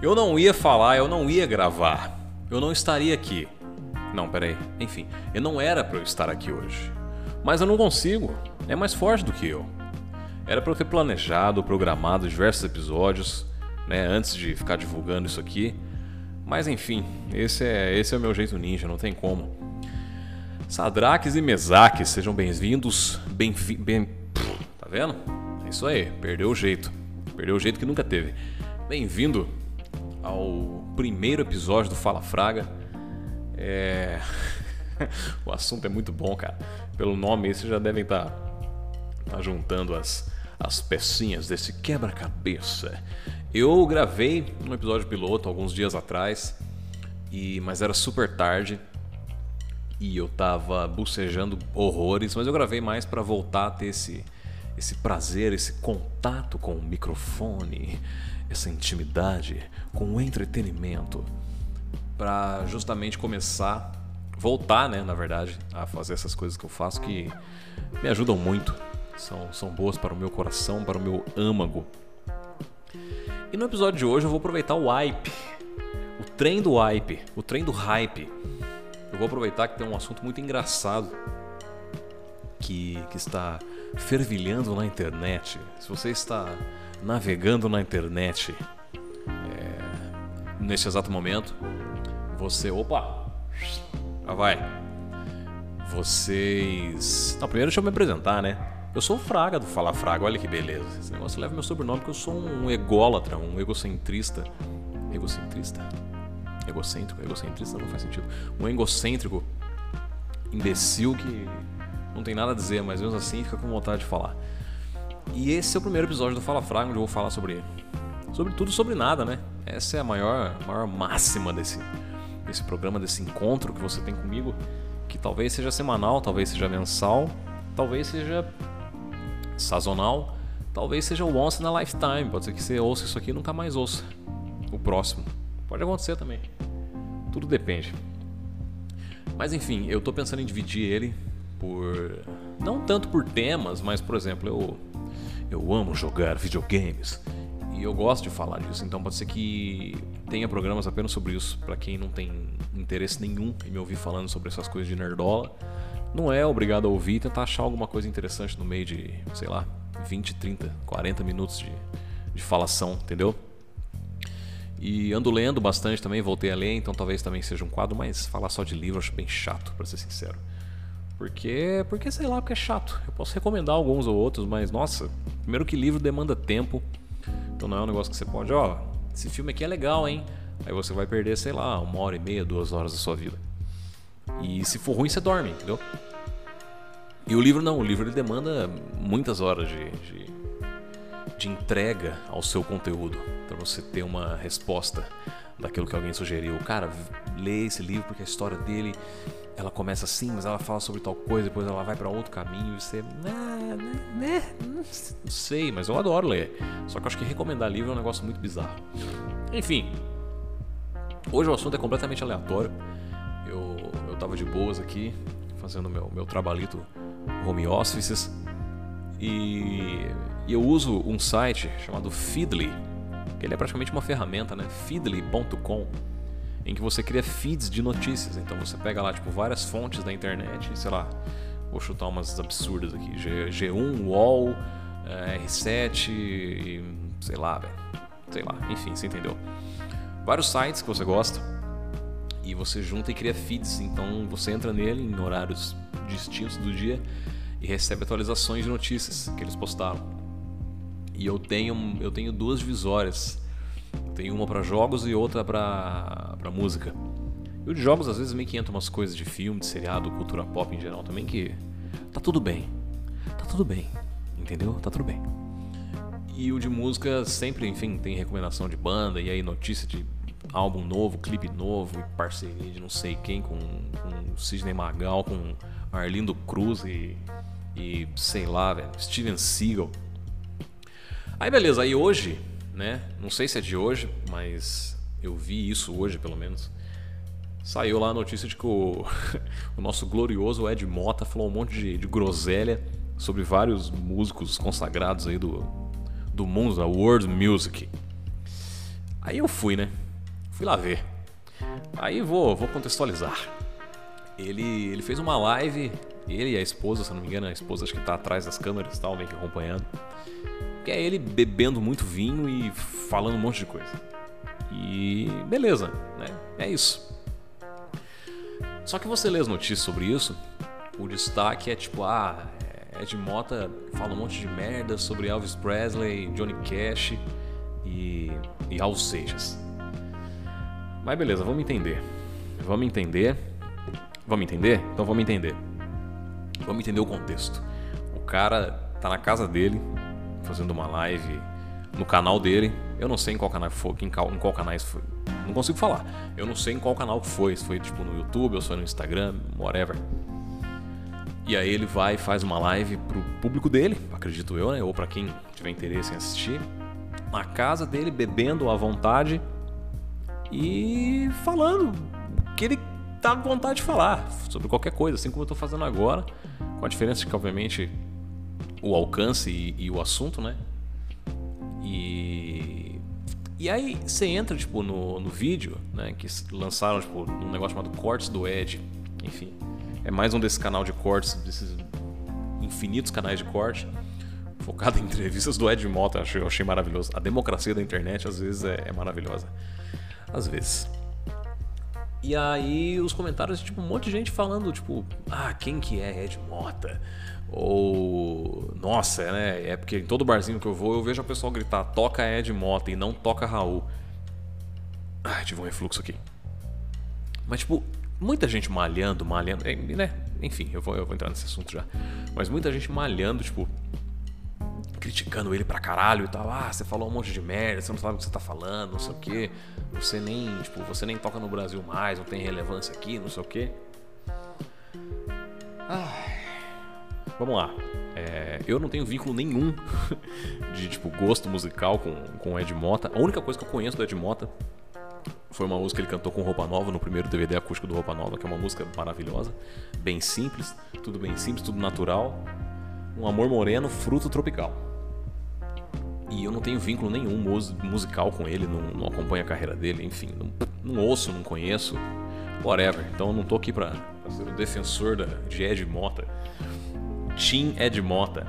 [0.00, 2.16] Eu não ia falar, eu não ia gravar.
[2.48, 3.48] Eu não estaria aqui.
[4.14, 4.56] Não, peraí.
[4.78, 6.92] Enfim, eu não era para eu estar aqui hoje.
[7.42, 8.32] Mas eu não consigo.
[8.68, 9.66] É mais forte do que eu.
[10.46, 13.44] Era para eu ter planejado, programado diversos episódios,
[13.88, 15.74] né, antes de ficar divulgando isso aqui.
[16.46, 17.04] Mas enfim,
[17.34, 19.56] esse é, esse é o meu jeito ninja, não tem como.
[20.68, 23.18] Sadraques e Mesaques, sejam bem-vindos.
[23.32, 24.08] Bem, bem,
[24.78, 25.16] tá vendo?
[25.66, 26.92] É isso aí, perdeu o jeito.
[27.36, 28.32] Perdeu o jeito que nunca teve.
[28.88, 29.48] Bem-vindo
[30.22, 32.68] ao primeiro episódio do Fala Fraga.
[33.56, 34.20] É...
[35.44, 36.58] o assunto é muito bom, cara.
[36.96, 43.02] Pelo nome, vocês já devem estar tá, tá juntando as, as pecinhas desse quebra-cabeça.
[43.52, 46.56] Eu gravei um episódio piloto alguns dias atrás,
[47.30, 48.78] e mas era super tarde
[50.00, 54.24] e eu tava bucejando horrores, mas eu gravei mais para voltar a ter esse
[54.76, 57.98] esse prazer, esse contato com o microfone,
[58.50, 61.24] essa intimidade com o entretenimento,
[62.16, 63.92] para justamente começar,
[64.36, 67.30] voltar, né, na verdade, a fazer essas coisas que eu faço que
[68.02, 68.74] me ajudam muito,
[69.16, 71.86] são, são boas para o meu coração, para o meu âmago.
[73.52, 75.32] E no episódio de hoje eu vou aproveitar o hype,
[76.20, 78.30] o trem do hype, o trem do hype.
[79.12, 81.10] Eu vou aproveitar que tem um assunto muito engraçado
[82.60, 83.58] que, que está
[83.96, 85.58] fervilhando na internet.
[85.80, 86.54] Se você está
[87.02, 88.54] navegando na internet
[89.28, 91.54] é, nesse exato momento,
[92.38, 92.70] você.
[92.70, 93.26] Opa!
[94.26, 94.58] Já vai!
[95.90, 97.36] Vocês.
[97.40, 98.58] Não, primeiro deixa eu me apresentar, né?
[98.94, 100.98] Eu sou o Fraga do Fala Fraga, olha que beleza.
[100.98, 104.44] Esse negócio leva meu sobrenome porque eu sou um ególatra, um egocentrista.
[105.12, 105.86] Egocentrista?
[106.66, 107.22] Egocêntrico?
[107.22, 108.24] Egocentrista não faz sentido.
[108.60, 109.42] Um egocêntrico
[110.52, 111.48] imbecil que
[112.14, 114.36] não tem nada a dizer, mas mesmo assim fica com vontade de falar.
[115.34, 117.62] E esse é o primeiro episódio do Fala Fraga, onde eu vou falar sobre
[118.32, 119.38] sobre tudo sobre nada, né?
[119.64, 121.78] Essa é a maior, maior máxima desse,
[122.46, 124.54] desse programa, desse encontro que você tem comigo,
[125.08, 127.28] que talvez seja semanal, talvez seja mensal,
[127.74, 128.46] talvez seja
[129.56, 130.36] sazonal,
[130.72, 132.30] talvez seja once na lifetime.
[132.30, 134.04] Pode ser que você ouça isso aqui e nunca mais ouça
[134.72, 135.24] o próximo.
[135.66, 136.40] Pode acontecer também.
[137.32, 137.94] Tudo depende.
[139.36, 141.14] Mas enfim, eu tô pensando em dividir ele
[141.58, 142.24] por
[142.58, 144.76] não tanto por temas, mas por exemplo, eu
[145.50, 147.20] eu amo jogar videogames
[147.74, 149.96] e eu gosto de falar disso, então pode ser que
[150.28, 154.28] tenha programas apenas sobre isso para quem não tem interesse nenhum em me ouvir falando
[154.28, 155.54] sobre essas coisas de nerdola.
[156.14, 159.46] Não é obrigado a ouvir e tentar achar alguma coisa interessante no meio de, sei
[159.46, 159.66] lá,
[160.06, 161.72] 20, 30, 40 minutos de,
[162.34, 163.34] de falação, entendeu?
[164.80, 168.26] E ando lendo bastante também, voltei a ler, então talvez também seja um quadro, mas
[168.26, 170.38] falar só de livro acho bem chato, para ser sincero.
[171.18, 173.00] Porque, porque sei lá, porque é chato.
[173.06, 175.10] Eu posso recomendar alguns ou outros, mas nossa,
[175.42, 176.80] primeiro que livro demanda tempo.
[177.56, 178.78] Então não é um negócio que você pode, ó,
[179.12, 180.24] esse filme aqui é legal, hein?
[180.64, 183.36] Aí você vai perder, sei lá, uma hora e meia, duas horas da sua vida.
[184.40, 185.78] E se for ruim, você dorme, entendeu?
[187.26, 190.26] E o livro não, o livro ele demanda muitas horas de, de,
[191.36, 193.18] de entrega ao seu conteúdo
[193.48, 195.06] para você ter uma resposta
[195.58, 196.56] daquilo que alguém sugeriu.
[196.60, 196.90] Cara,
[197.36, 198.94] lê esse livro porque a história dele
[199.58, 202.76] ela começa assim, mas ela fala sobre tal coisa, depois ela vai para outro caminho
[202.76, 203.02] e você.
[203.02, 203.76] Né,
[204.14, 204.84] né, não
[205.28, 206.56] sei, mas eu adoro ler.
[206.86, 208.76] Só que eu acho que recomendar livro é um negócio muito bizarro.
[209.52, 209.92] Enfim,
[211.32, 212.70] hoje o assunto é completamente aleatório.
[213.48, 213.76] Eu,
[214.08, 215.12] eu tava de boas aqui,
[215.56, 216.80] fazendo meu, meu trabalhito
[217.44, 218.30] home offices.
[219.18, 220.06] E,
[220.46, 222.70] e eu uso um site chamado Feedly,
[223.40, 224.68] que ele é praticamente uma ferramenta, né?
[224.86, 225.88] Feedly.com
[226.68, 228.36] em que você cria feeds de notícias.
[228.36, 231.08] Então você pega lá tipo várias fontes da internet, sei lá,
[231.70, 233.18] vou chutar umas absurdas aqui,
[233.50, 234.54] G, 1 UOL,
[235.06, 236.84] eh, R7, e,
[237.22, 237.72] sei lá, velho.
[238.30, 239.34] Sei lá, enfim, você entendeu.
[240.26, 241.40] Vários sites que você gosta
[242.44, 243.80] e você junta e cria feeds.
[243.80, 245.74] Então você entra nele em horários
[246.06, 247.02] distintos do dia
[247.62, 250.06] e recebe atualizações de notícias que eles postaram.
[251.14, 253.40] E eu tenho, eu tenho duas divisórias
[254.14, 256.94] tem uma para jogos e outra para música.
[257.66, 260.10] E o de jogos às vezes meio que entra umas coisas de filme, de seriado,
[260.10, 261.54] cultura pop em geral também que
[262.12, 262.68] tá tudo bem.
[263.38, 263.86] Tá tudo bem,
[264.38, 264.74] entendeu?
[264.74, 265.22] Tá tudo bem.
[266.36, 270.06] E o de música sempre, enfim, tem recomendação de banda e aí notícia de
[270.52, 275.54] álbum novo, clipe novo, parceria de não sei quem com, com Sidney Magal, com
[275.92, 277.16] Arlindo Cruz e,
[277.76, 279.90] e sei lá, velho, Steven Seagal.
[281.40, 282.40] Aí beleza, aí hoje
[282.78, 283.02] né?
[283.20, 286.70] Não sei se é de hoje, mas eu vi isso hoje pelo menos.
[287.62, 289.04] Saiu lá a notícia de que o,
[289.76, 292.80] o nosso glorioso Ed Mota falou um monte de, de, groselha
[293.18, 295.66] sobre vários músicos consagrados aí do,
[296.32, 297.88] do mundo da world music.
[299.20, 299.90] Aí eu fui, né?
[300.52, 301.04] Fui lá ver.
[301.96, 303.36] Aí vou, vou contextualizar.
[304.38, 305.90] Ele, ele fez uma live,
[306.28, 308.56] ele e a esposa, se não me engano, a esposa acho que tá atrás das
[308.56, 309.84] câmeras e tal, meio que acompanhando.
[310.88, 314.00] Que é ele bebendo muito vinho e falando um monte de coisa.
[314.72, 315.88] E beleza,
[316.18, 316.28] né?
[316.58, 317.14] É isso.
[318.86, 320.34] Só que você lê as notícias sobre isso,
[320.98, 322.48] o destaque é tipo, ah,
[322.98, 327.18] Ed Mota fala um monte de merda sobre Elvis Presley, Johnny Cash
[327.84, 328.32] e,
[328.70, 329.58] e Seixas.
[331.04, 332.02] Mas beleza, vamos entender.
[332.64, 333.36] Vamos entender.
[334.26, 334.80] Vamos entender?
[334.94, 335.54] Então vamos entender.
[336.60, 337.62] Vamos entender o contexto.
[338.16, 339.78] O cara tá na casa dele,
[340.42, 341.40] fazendo uma live
[341.96, 342.72] no canal dele.
[342.98, 345.02] Eu não sei em qual canal foi, em qual, em qual foi.
[345.46, 346.04] Não consigo falar.
[346.36, 347.56] Eu não sei em qual canal foi.
[347.56, 349.96] Se foi tipo no YouTube ou se foi no Instagram, whatever.
[351.46, 354.82] E aí ele vai e faz uma live pro público dele, acredito eu, né?
[354.82, 356.60] Ou para quem tiver interesse em assistir.
[357.32, 359.40] Na casa dele, bebendo à vontade
[360.52, 362.78] e falando o que ele
[363.20, 366.24] tá com vontade de falar sobre qualquer coisa, assim como eu tô fazendo agora,
[366.78, 367.90] com a diferença de que, obviamente,
[368.82, 370.56] o alcance e, e o assunto, né?
[371.82, 373.00] E.
[373.58, 376.14] E aí você entra, tipo, no, no vídeo, né?
[376.16, 378.80] Que lançaram, tipo, um negócio chamado Cortes do Ed.
[379.24, 379.52] Enfim.
[380.04, 381.76] É mais um desse canal de cortes, desses
[382.62, 383.86] infinitos canais de corte.
[384.60, 387.10] Focado em entrevistas do Ed Mota, eu achei, eu achei maravilhoso.
[387.14, 389.46] A democracia da internet às vezes é, é maravilhosa.
[390.32, 390.88] Às vezes.
[392.28, 396.24] E aí os comentários, tipo, um monte de gente falando, tipo, ah, quem que é
[396.24, 397.00] Ed Mota?
[397.50, 399.66] Ou, nossa, né?
[399.66, 402.52] É porque em todo barzinho que eu vou eu vejo a pessoa gritar, toca Ed
[402.52, 403.82] Mota e não toca Raul.
[405.24, 406.14] Ai, tive um refluxo aqui.
[407.46, 407.82] Mas, tipo,
[408.20, 409.64] muita gente malhando, malhando,
[409.96, 410.12] né?
[410.42, 411.86] Enfim, eu vou, eu vou entrar nesse assunto já.
[412.34, 413.66] Mas muita gente malhando, tipo,
[414.98, 416.50] criticando ele pra caralho e tal.
[416.50, 418.92] Ah, você falou um monte de merda, você não sabe o que você tá falando,
[418.92, 419.50] não sei o que.
[419.92, 423.42] Você nem, tipo, você nem toca no Brasil mais, não tem relevância aqui, não sei
[423.42, 423.70] o que.
[427.38, 427.72] Vamos lá.
[428.16, 429.72] É, eu não tenho vínculo nenhum
[430.74, 433.10] de, tipo, gosto musical com, com Ed Mota.
[433.14, 434.50] A única coisa que eu conheço do Ed Mota
[435.52, 438.12] foi uma música que ele cantou com Roupa Nova no primeiro DVD acústico do Roupa
[438.12, 439.54] Nova, que é uma música maravilhosa,
[440.00, 442.44] bem simples, tudo bem simples, tudo natural.
[443.16, 444.87] Um amor moreno, fruto tropical.
[446.30, 447.38] E eu não tenho vínculo nenhum
[447.82, 450.50] musical com ele, não, não acompanho a carreira dele, enfim, não,
[450.84, 451.94] não, ouço, não conheço,
[452.62, 453.04] whatever.
[453.14, 453.92] Então eu não tô aqui pra,
[454.22, 456.26] pra ser o defensor da, de Ed Mota.
[457.36, 458.46] Team Ed Mota.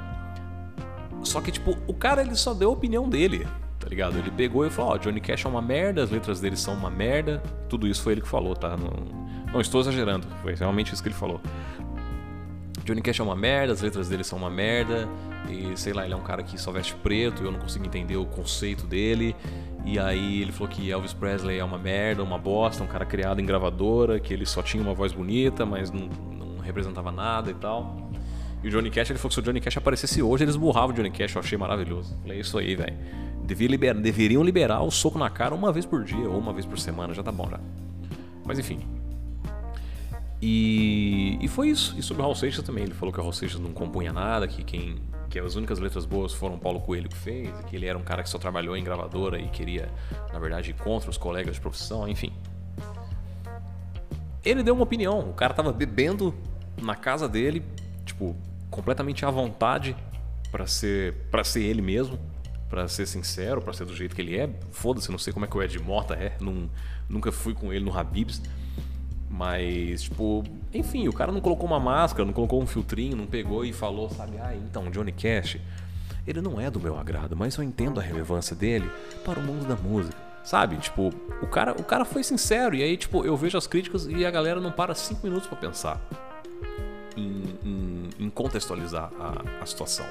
[1.24, 3.48] Só que, tipo, o cara ele só deu a opinião dele,
[3.80, 4.18] tá ligado?
[4.18, 6.74] Ele pegou e falou: Ó, oh, Johnny Cash é uma merda, as letras dele são
[6.74, 7.42] uma merda.
[7.68, 8.76] Tudo isso foi ele que falou, tá?
[8.76, 8.90] Não,
[9.54, 11.42] não estou exagerando, foi realmente isso que ele falou.
[12.90, 15.08] Johnny Cash é uma merda, as letras dele são uma merda,
[15.48, 18.18] e sei lá, ele é um cara que só veste preto, eu não consigo entender
[18.18, 19.36] o conceito dele.
[19.86, 23.40] E aí ele falou que Elvis Presley é uma merda, uma bosta, um cara criado
[23.40, 27.54] em gravadora, que ele só tinha uma voz bonita, mas não, não representava nada e
[27.54, 28.10] tal.
[28.64, 30.90] E o Johnny Cash, ele falou que se o Johnny Cash aparecesse hoje, eles burravam
[30.90, 32.18] o Johnny Cash, eu achei maravilhoso.
[32.24, 32.98] Falei, é isso aí, velho.
[34.02, 37.14] deveriam liberar o soco na cara uma vez por dia ou uma vez por semana,
[37.14, 37.60] já tá bom já.
[38.46, 38.80] Mas enfim,
[40.42, 41.96] e, e foi isso.
[41.98, 42.84] E sobre o Raul Seixas também.
[42.84, 44.98] Ele falou que o Raul Seixas não compunha nada, que quem
[45.30, 48.24] que as únicas letras boas foram Paulo Coelho que fez, que ele era um cara
[48.24, 49.88] que só trabalhou em gravadora e queria,
[50.34, 52.34] na verdade, ir contra os colegas de profissão, enfim.
[54.44, 55.20] Ele deu uma opinião.
[55.30, 56.34] O cara tava bebendo
[56.82, 57.64] na casa dele,
[58.06, 58.36] tipo,
[58.72, 59.96] completamente à vontade
[60.52, 62.18] para ser para ser ele mesmo,
[62.68, 64.50] para ser sincero, para ser do jeito que ele é.
[64.72, 66.70] Foda-se, não sei como é que o Ed Mota é, não,
[67.08, 68.42] nunca fui com ele no Habibs.
[69.40, 70.44] Mas, tipo,
[70.74, 74.10] enfim, o cara não colocou uma máscara, não colocou um filtrinho, não pegou e falou,
[74.10, 75.56] sabe, ah, então, Johnny Cash,
[76.28, 78.92] ele não é do meu agrado, mas eu entendo a relevância dele
[79.24, 80.18] para o mundo da música.
[80.44, 80.76] Sabe?
[80.76, 81.10] Tipo,
[81.42, 84.32] o cara, o cara foi sincero, e aí, tipo, eu vejo as críticas e a
[84.32, 86.02] galera não para cinco minutos para pensar
[87.16, 90.06] em, em, em contextualizar a, a, situação.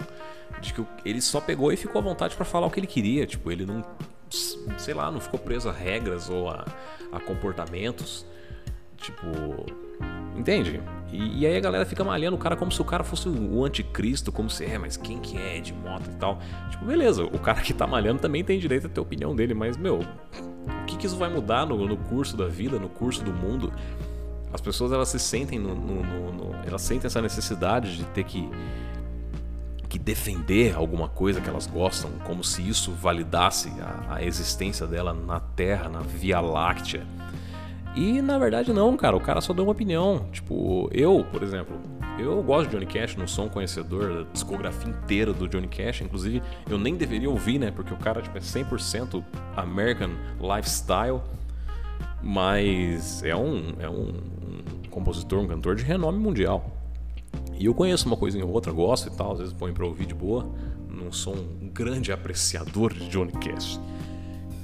[0.58, 3.26] De que ele só pegou e ficou à vontade para falar o que ele queria.
[3.26, 3.84] Tipo, ele não,
[4.78, 6.64] sei lá, não ficou preso a regras ou a,
[7.12, 8.24] a comportamentos.
[8.98, 9.26] Tipo.
[10.36, 10.80] Entende?
[11.10, 13.64] E, e, aí a galera fica malhando o cara como se o cara fosse o
[13.64, 16.38] anticristo, como se é, mas quem que é de moto e tal.
[16.70, 19.54] Tipo, beleza, o cara que tá malhando também tem direito a ter a opinião dele,
[19.54, 23.24] mas, meu, o que, que isso vai mudar no, no curso da vida, no curso
[23.24, 23.72] do mundo?
[24.52, 28.48] As pessoas elas se sentem no, no, no, elas sentem essa necessidade de ter que
[29.88, 35.14] que defender alguma coisa que elas gostam, como se isso validasse a, a existência dela
[35.14, 37.06] na Terra, na Via Láctea.
[37.94, 40.26] E na verdade não, cara, o cara só deu uma opinião.
[40.32, 41.76] Tipo, eu, por exemplo,
[42.18, 46.00] eu gosto de Johnny Cash, não sou um conhecedor da discografia inteira do Johnny Cash,
[46.00, 47.70] inclusive eu nem deveria ouvir, né?
[47.70, 49.22] Porque o cara tipo, é 100%
[49.56, 51.20] American Lifestyle,
[52.22, 56.78] mas é um, é um, um compositor, um cantor de renome mundial.
[57.58, 60.06] E eu conheço uma coisinha ou outra, gosto e tal, às vezes põe pra ouvir
[60.06, 60.48] de boa.
[60.88, 63.80] Não sou um grande apreciador de Johnny Cash.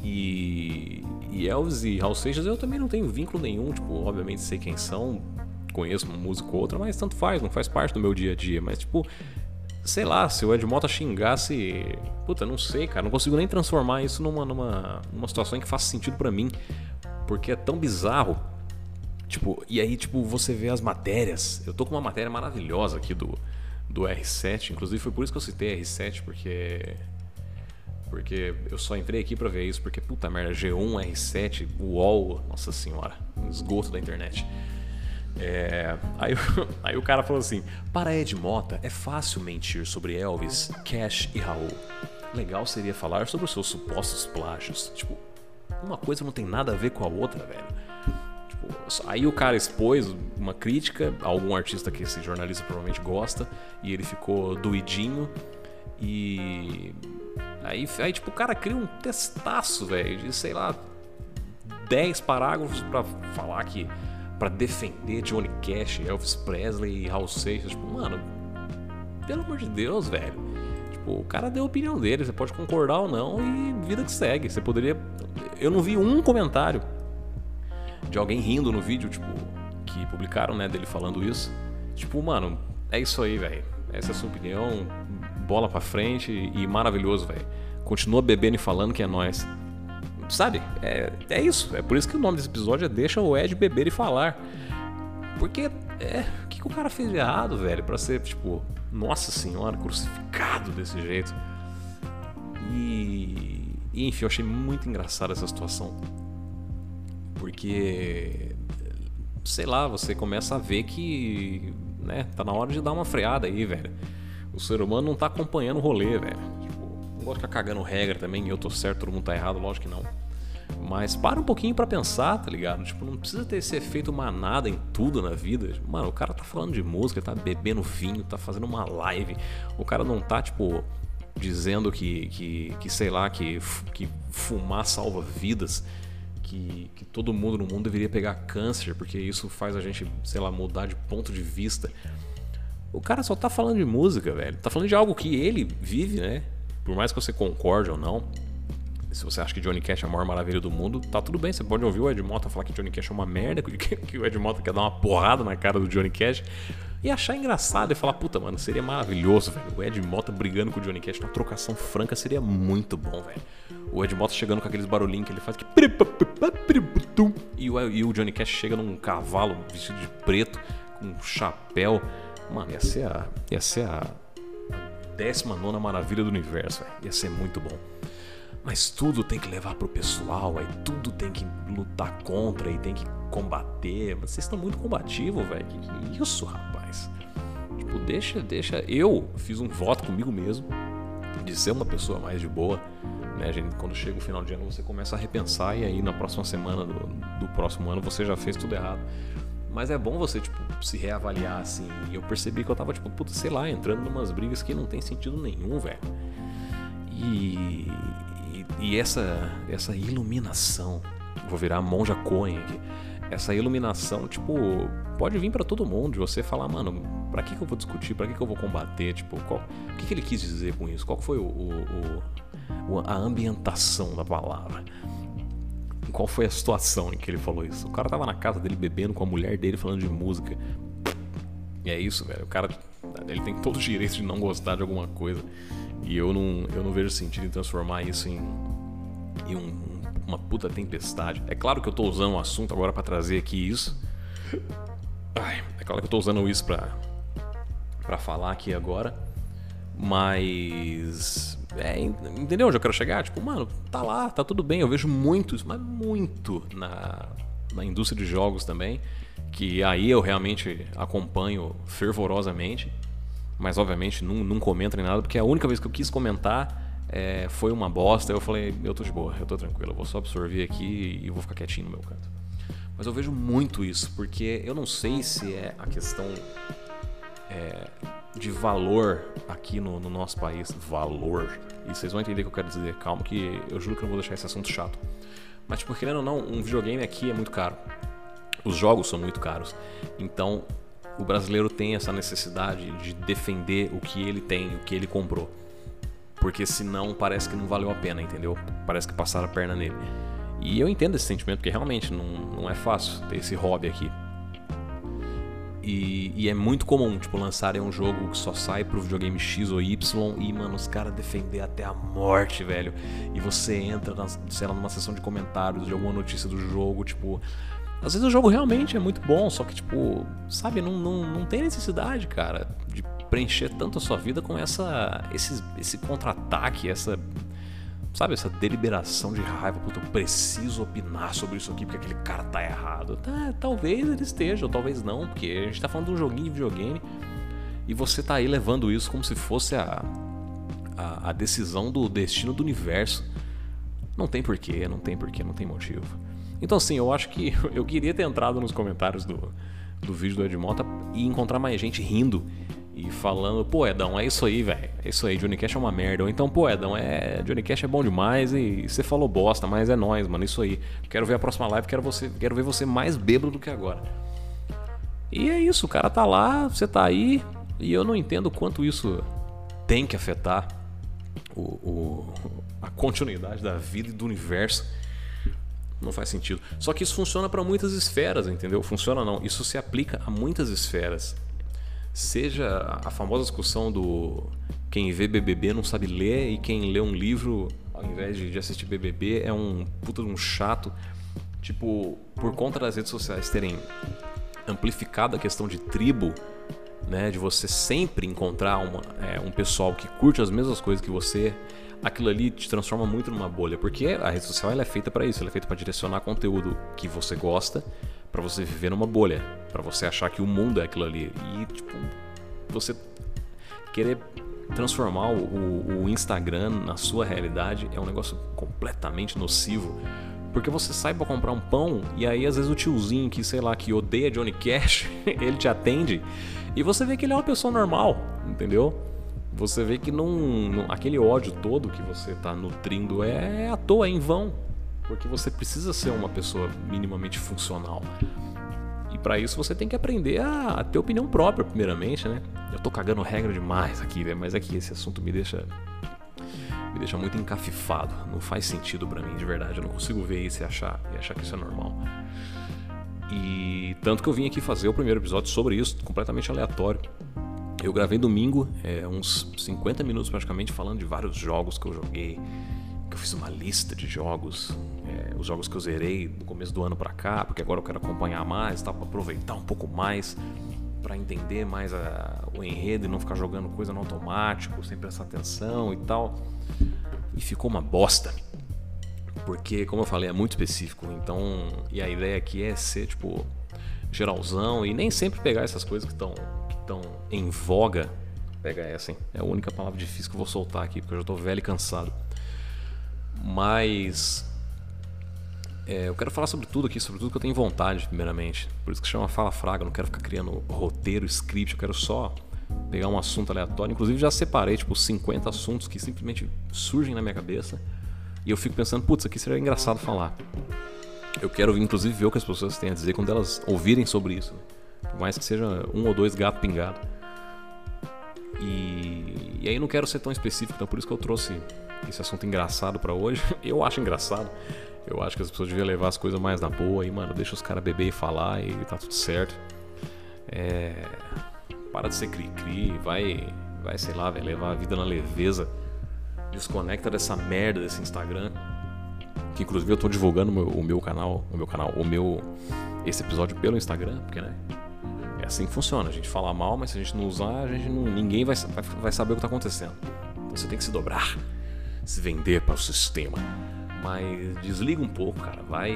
[0.03, 1.03] E,
[1.35, 4.77] e Elvis e Raul Seixas eu também não tenho vínculo nenhum, tipo, obviamente sei quem
[4.77, 5.21] são,
[5.73, 8.35] conheço uma música ou outra, mas tanto faz, não faz parte do meu dia a
[8.35, 8.63] dia.
[8.63, 9.07] Mas, tipo,
[9.85, 11.85] sei lá, se o Ed Mota xingasse.
[12.25, 15.87] Puta, não sei, cara, não consigo nem transformar isso numa, numa, numa situação que faça
[15.87, 16.51] sentido para mim,
[17.27, 18.39] porque é tão bizarro.
[19.29, 21.67] Tipo, e aí, tipo, você vê as matérias.
[21.67, 23.37] Eu tô com uma matéria maravilhosa aqui do,
[23.91, 26.97] do R7, inclusive foi por isso que eu citei R7, porque
[28.15, 32.71] porque eu só entrei aqui para ver isso, porque puta merda, G1, R7, UOL, nossa
[32.71, 33.17] senhora,
[33.51, 34.47] esgoto da internet.
[35.41, 36.33] É, aí,
[36.81, 41.41] aí, o cara falou assim: Para Ed Mota, é fácil mentir sobre Elvis, Cash e
[41.41, 41.77] Raul.
[42.33, 44.93] Legal seria falar sobre os seus supostos plágios.
[44.95, 45.19] Tipo,
[45.83, 47.65] uma coisa não tem nada a ver com a outra, velho.
[48.49, 48.69] Tipo,
[49.09, 50.07] aí o cara expôs
[50.37, 53.49] uma crítica a algum artista que esse jornalista provavelmente gosta,
[53.83, 55.29] e ele ficou doidinho.
[56.01, 56.95] E
[57.65, 60.75] Aí, aí tipo, o cara cria um testaço, velho, de sei lá,
[61.89, 63.03] 10 parágrafos para
[63.35, 63.89] falar que.
[64.39, 67.71] para defender Johnny Cash, Elvis Presley e Hal Seixas.
[67.71, 68.21] Tipo, mano,
[69.27, 70.35] pelo amor de Deus, velho.
[70.93, 74.13] Tipo, o cara deu a opinião dele, você pode concordar ou não e vida que
[74.13, 74.51] segue.
[74.51, 74.97] Você poderia.
[75.59, 76.83] Eu não vi um comentário
[78.11, 79.27] de alguém rindo no vídeo, tipo,
[79.87, 81.51] que publicaram, né, dele falando isso.
[81.95, 82.59] Tipo, mano,
[82.91, 83.65] é isso aí, velho.
[83.93, 84.87] Essa é a sua opinião
[85.45, 87.47] bola pra frente e maravilhoso, velho.
[87.85, 89.47] Continua bebendo e falando que é nós.
[90.29, 90.63] Sabe?
[90.83, 91.77] É, é isso.
[91.77, 94.39] É por isso que o nome desse episódio é Deixa o Ed beber e falar.
[95.39, 95.71] Porque,
[96.01, 96.25] é.
[96.45, 97.85] O que, que o cara fez de errado, velho?
[97.85, 101.35] Pra ser, tipo, nossa senhora, crucificado desse jeito.
[102.73, 103.77] E.
[103.93, 105.97] e enfim, eu achei muito engraçada essa situação.
[107.35, 108.55] Porque.
[109.45, 111.75] Sei lá, você começa a ver que.
[112.01, 113.91] né, tá na hora de dar uma freada aí, velho.
[114.55, 116.39] O ser humano não tá acompanhando o rolê, velho.
[116.63, 116.81] Tipo,
[117.19, 119.87] não gosto de ficar cagando regra também, eu tô certo, todo mundo tá errado, lógico
[119.87, 120.05] que não.
[120.81, 122.85] Mas para um pouquinho para pensar, tá ligado?
[122.85, 125.73] Tipo, não precisa ter esse efeito manada em tudo na vida.
[125.87, 129.37] Mano, o cara tá falando de música, tá bebendo vinho, tá fazendo uma live.
[129.79, 130.85] O cara não tá, tipo,
[131.37, 133.59] dizendo que, que, que sei lá, que,
[133.93, 135.85] que fumar salva vidas.
[136.43, 140.41] Que, que todo mundo no mundo deveria pegar câncer, porque isso faz a gente, sei
[140.41, 141.91] lá, mudar de ponto de vista.
[142.95, 144.57] O cara só tá falando de música, velho.
[144.57, 146.45] Tá falando de algo que ele vive, né?
[146.85, 148.23] Por mais que você concorde ou não.
[149.11, 151.53] Se você acha que Johnny Cash é a maior maravilha do mundo, tá tudo bem.
[151.53, 153.63] Você pode ouvir o Ed Mota falar que Johnny Cash é uma merda,
[154.07, 156.45] que o Ed Mota quer dar uma porrada na cara do Johnny Cash.
[157.03, 159.67] E achar engraçado e falar, puta, mano, seria maravilhoso, velho.
[159.77, 163.43] O Ed Mota brigando com o Johnny Cash numa trocação franca seria muito bom, velho.
[163.93, 165.65] O Ed Mota chegando com aqueles barulhinhos que ele faz que.
[167.59, 170.61] E o, e o Johnny Cash chega num cavalo vestido de preto,
[170.99, 172.01] com um chapéu
[172.55, 174.07] Mano, ia ser a, ia ser a
[175.17, 177.77] 19 maravilha do universo, ia ser muito bom.
[178.63, 182.95] Mas tudo tem que levar pro pessoal, aí tudo tem que lutar contra e tem
[182.95, 184.17] que combater.
[184.17, 185.67] Mas vocês estão muito combativos, velho.
[185.67, 187.11] Que, que isso, rapaz?
[187.77, 188.79] Tipo, deixa, deixa.
[188.89, 190.67] Eu fiz um voto comigo mesmo
[191.45, 192.81] de ser uma pessoa mais de boa.
[193.37, 196.13] Né, gente, quando chega o final de ano, você começa a repensar e aí na
[196.13, 196.95] próxima semana do,
[197.41, 199.01] do próximo ano você já fez tudo errado.
[199.75, 201.89] Mas é bom você, tipo, se reavaliar, assim.
[202.11, 204.73] E eu percebi que eu tava, tipo, puta, sei lá, entrando em umas brigas que
[204.73, 205.99] não tem sentido nenhum, velho.
[207.11, 207.89] E,
[208.53, 211.03] e, e, essa, essa iluminação,
[211.49, 212.81] vou virar monja Cohen aqui.
[213.33, 214.55] Essa iluminação, tipo,
[215.19, 216.21] pode vir para todo mundo.
[216.21, 217.03] Você falar, mano,
[217.33, 218.15] pra que, que eu vou discutir?
[218.15, 219.13] Pra que, que eu vou combater?
[219.13, 219.61] Tipo, qual,
[219.93, 221.05] o que, que ele quis dizer com isso?
[221.05, 222.23] Qual foi o, o,
[222.89, 224.85] o a ambientação da palavra?
[226.15, 227.89] Qual foi a situação em que ele falou isso.
[227.89, 230.57] O cara tava na casa dele bebendo com a mulher dele falando de música.
[231.85, 232.45] E é isso, velho.
[232.45, 232.69] O cara
[233.27, 235.43] ele tem todo o direito de não gostar de alguma coisa.
[236.05, 238.37] E eu não, eu não vejo sentido em transformar isso em,
[239.49, 241.43] em um, uma puta tempestade.
[241.49, 244.01] É claro que eu tô usando o assunto agora para trazer aqui isso.
[245.35, 246.97] Ai, é claro que eu tô usando isso pra,
[248.03, 249.19] pra falar aqui agora.
[249.99, 253.23] Mas é, entendeu onde eu quero chegar?
[253.23, 254.81] Tipo, mano, tá lá, tá tudo bem.
[254.81, 257.29] Eu vejo muitos, mas muito na,
[257.73, 259.01] na indústria de jogos também.
[259.53, 262.93] Que aí eu realmente acompanho fervorosamente.
[263.59, 267.05] Mas obviamente não, não comento nem nada, porque a única vez que eu quis comentar
[267.09, 268.33] é, foi uma bosta.
[268.33, 271.31] Eu falei, eu tô de boa, eu tô tranquilo, eu vou só absorver aqui e
[271.31, 272.29] vou ficar quietinho no meu canto.
[272.97, 276.27] Mas eu vejo muito isso, porque eu não sei se é a questão
[277.51, 277.89] é,
[278.37, 280.71] de valor aqui no, no, nosso país.
[280.89, 281.59] Valor.
[281.87, 282.95] E vocês vão entender o que eu quero dizer.
[282.97, 284.99] Calma que eu juro que não vou deixar esse assunto chato.
[285.67, 287.77] Mas, tipo, querendo ou não, um videogame aqui é muito caro.
[288.65, 289.75] Os jogos são muito caros.
[290.19, 290.65] Então,
[291.19, 295.51] o brasileiro tem essa necessidade de defender o que ele tem, o que ele comprou.
[296.37, 298.59] Porque senão parece que não valeu a pena, entendeu?
[298.87, 299.97] Parece que passaram a perna nele.
[300.61, 304.11] E eu entendo esse sentimento, porque realmente não, não é fácil ter esse hobby aqui.
[305.87, 309.71] E, e, é muito comum, tipo, lançarem um jogo que só sai pro videogame X
[309.71, 312.95] ou Y e, mano, os caras defender até a morte, velho.
[313.35, 317.05] E você entra, na, sei lá, numa sessão de comentários de alguma notícia do jogo,
[317.05, 317.41] tipo.
[318.03, 321.47] Às vezes o jogo realmente é muito bom, só que, tipo, sabe, não, não, não
[321.47, 327.19] tem necessidade, cara, de preencher tanto a sua vida com essa, esse, esse contra-ataque, essa
[328.15, 332.45] sabe, essa deliberação de raiva, puta, eu preciso opinar sobre isso aqui porque aquele cara
[332.45, 333.17] tá errado.
[333.17, 336.45] Tá, talvez ele esteja, ou talvez não, porque a gente tá falando de um joguinho
[336.45, 337.03] de videogame
[337.89, 340.05] e você tá aí levando isso como se fosse a,
[340.97, 343.29] a, a decisão do destino do universo.
[344.17, 346.07] Não tem porquê, não tem porquê, não tem motivo.
[346.63, 349.53] Então, assim, eu acho que eu queria ter entrado nos comentários do,
[350.01, 352.47] do vídeo do Edmota e encontrar mais gente rindo
[352.97, 354.89] e falando, pô, Edão, é isso aí, velho.
[355.05, 356.23] É isso aí, Johnny Cash é uma merda.
[356.23, 357.43] Ou então, pô, Edão, é...
[357.43, 360.79] Johnny Cash é bom demais e você falou bosta, mas é nós, mano, isso aí.
[361.11, 362.31] Quero ver a próxima live, quero, você...
[362.39, 364.03] quero ver você mais bêbado do que agora.
[365.33, 367.43] E é isso, o cara tá lá, você tá aí,
[367.81, 369.25] e eu não entendo quanto isso
[369.89, 370.69] tem que afetar
[371.57, 372.35] o, o...
[372.81, 374.87] a continuidade da vida e do universo.
[376.01, 376.61] Não faz sentido.
[376.79, 378.83] Só que isso funciona para muitas esferas, entendeu?
[378.83, 379.43] Funciona não.
[379.43, 381.35] Isso se aplica a muitas esferas
[382.15, 384.45] seja a famosa discussão do
[384.89, 388.87] quem vê BBB não sabe ler e quem lê um livro ao invés de assistir
[388.87, 390.93] BBB é um puta de um chato.
[391.61, 393.77] Tipo, por conta das redes sociais terem
[394.69, 396.33] amplificado a questão de tribo,
[397.09, 401.11] né, de você sempre encontrar uma, é, um pessoal que curte as mesmas coisas que
[401.11, 401.53] você,
[402.03, 405.25] aquilo ali te transforma muito numa bolha, porque a rede social ela é feita para
[405.27, 407.83] isso, ela é feita para direcionar conteúdo que você gosta
[408.35, 411.67] para você viver numa bolha, para você achar que o mundo é aquilo ali e
[411.73, 411.95] tipo
[412.69, 412.97] você
[413.93, 414.19] querer
[414.75, 420.01] transformar o, o, Instagram na sua realidade é um negócio completamente nocivo.
[420.53, 423.61] Porque você sai para comprar um pão e aí às vezes o tiozinho que, sei
[423.61, 426.21] lá, que odeia Johnny Cash, ele te atende
[426.75, 428.17] e você vê que ele é uma pessoa normal,
[428.49, 429.01] entendeu?
[429.53, 434.09] Você vê que não, não aquele ódio todo que você está nutrindo é à toa,
[434.09, 434.53] é em vão.
[435.07, 438.03] Porque você precisa ser uma pessoa minimamente funcional.
[439.13, 442.43] E para isso você tem que aprender a ter opinião própria, primeiramente, né?
[442.73, 444.35] Eu tô cagando regra demais aqui, né?
[444.35, 445.65] mas é que esse assunto me deixa
[446.93, 448.15] me deixa muito encafifado.
[448.31, 449.79] Não faz sentido para mim, de verdade.
[449.79, 451.97] Eu não consigo ver isso e achar, e achar que isso é normal.
[453.31, 457.01] E tanto que eu vim aqui fazer o primeiro episódio sobre isso, completamente aleatório.
[457.83, 462.41] Eu gravei domingo, é, uns 50 minutos praticamente, falando de vários jogos que eu joguei,
[463.11, 464.71] que eu fiz uma lista de jogos,
[465.07, 467.85] é, os jogos que eu zerei do começo do ano para cá, porque agora eu
[467.85, 470.37] quero acompanhar mais, tá, para aproveitar um pouco mais,
[471.03, 475.25] para entender mais a, o enredo e não ficar jogando coisa no automático, sem prestar
[475.25, 476.35] atenção e tal.
[477.37, 478.35] E ficou uma bosta.
[479.45, 481.07] Porque, como eu falei, é muito específico.
[481.13, 483.45] Então, e a ideia aqui é ser tipo
[484.11, 486.33] geralzão e nem sempre pegar essas coisas que estão
[486.69, 488.09] que estão em voga.
[488.63, 489.19] Pega essa, hein?
[489.35, 491.59] É a única palavra difícil que eu vou soltar aqui, porque eu já tô velho
[491.59, 492.11] e cansado.
[493.45, 494.45] Mas
[495.87, 498.69] é, eu quero falar sobre tudo aqui, sobre tudo que eu tenho vontade, primeiramente.
[498.85, 501.93] Por isso que chama Fala Fraga, eu não quero ficar criando roteiro, script, eu quero
[501.93, 502.35] só
[502.91, 503.93] pegar um assunto aleatório.
[503.93, 507.79] Inclusive já separei, tipo, 50 assuntos que simplesmente surgem na minha cabeça.
[508.47, 510.35] E eu fico pensando, putz, aqui seria engraçado falar.
[511.43, 514.35] Eu quero, inclusive, ver o que as pessoas têm a dizer quando elas ouvirem sobre
[514.35, 514.55] isso.
[515.03, 516.99] Por mais que seja um ou dois gato pingado.
[518.61, 519.04] E,
[519.65, 521.59] e aí não quero ser tão específico, então por isso que eu trouxe
[522.07, 523.43] esse assunto engraçado para hoje.
[523.65, 524.51] Eu acho engraçado.
[525.07, 527.55] Eu acho que as pessoas deviam levar as coisas mais na boa e, mano, deixa
[527.55, 529.55] os caras beber e falar e tá tudo certo.
[530.49, 531.07] É...
[531.91, 533.49] Para de ser cri-cri, vai,
[533.83, 535.67] vai, sei lá, vai levar a vida na leveza.
[536.53, 538.53] Desconecta dessa merda desse Instagram.
[539.55, 542.43] Que inclusive eu tô divulgando o meu, o meu canal, o meu canal, o meu
[543.07, 544.55] esse episódio pelo Instagram, porque né?
[545.41, 546.09] É assim que funciona.
[546.09, 548.55] A gente fala mal, mas se a gente não usar, a gente não, ninguém vai,
[548.57, 549.93] vai, vai saber o que tá acontecendo.
[550.37, 551.37] Então você tem que se dobrar
[552.05, 553.39] se vender para o sistema.
[554.03, 555.63] Mas desliga um pouco, cara.
[555.63, 555.95] Vai.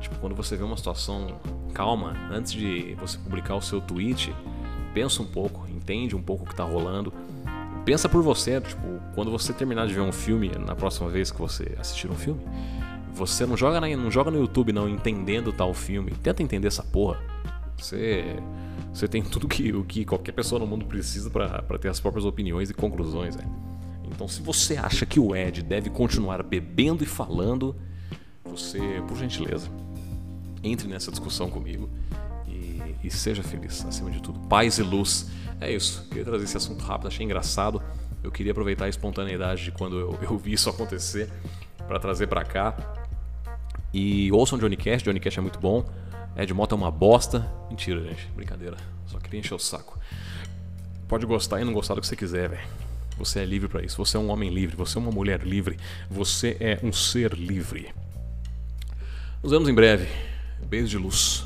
[0.00, 1.40] Tipo, quando você vê uma situação
[1.72, 4.34] calma, antes de você publicar o seu tweet,
[4.92, 7.12] pensa um pouco, entende um pouco o que tá rolando.
[7.84, 11.38] Pensa por você, tipo, quando você terminar de ver um filme, na próxima vez que
[11.38, 12.40] você assistir um filme,
[13.12, 16.10] você não joga, na, não joga no YouTube não entendendo tal filme.
[16.22, 17.18] Tenta entender essa porra.
[17.78, 18.36] Você,
[18.92, 22.24] Você tem tudo que, o que qualquer pessoa no mundo precisa para ter as próprias
[22.24, 23.36] opiniões e conclusões.
[23.36, 23.48] Véio.
[24.04, 27.76] Então, se você acha que o Ed deve continuar bebendo e falando,
[28.44, 29.68] você, por gentileza,
[30.62, 31.88] entre nessa discussão comigo
[32.46, 34.40] e, e seja feliz, acima de tudo.
[34.48, 35.30] Paz e luz.
[35.60, 36.06] É isso.
[36.08, 37.82] Queria trazer esse assunto rápido, achei engraçado.
[38.22, 41.30] Eu queria aproveitar a espontaneidade de quando eu, eu vi isso acontecer
[41.86, 42.76] para trazer para cá.
[43.92, 45.84] E ouçam Johnny Cash, Johnny Cash é muito bom.
[46.36, 47.50] Ed Mota é uma bosta.
[47.70, 48.28] Mentira, gente.
[48.34, 48.76] Brincadeira.
[49.06, 49.98] Só queria encher o saco.
[51.08, 52.68] Pode gostar e não gostar do que você quiser, velho.
[53.16, 53.96] Você é livre para isso.
[53.96, 54.76] Você é um homem livre.
[54.76, 55.78] Você é uma mulher livre.
[56.10, 57.92] Você é um ser livre.
[59.42, 60.06] Nos vemos em breve.
[60.68, 61.44] Beijo de luz.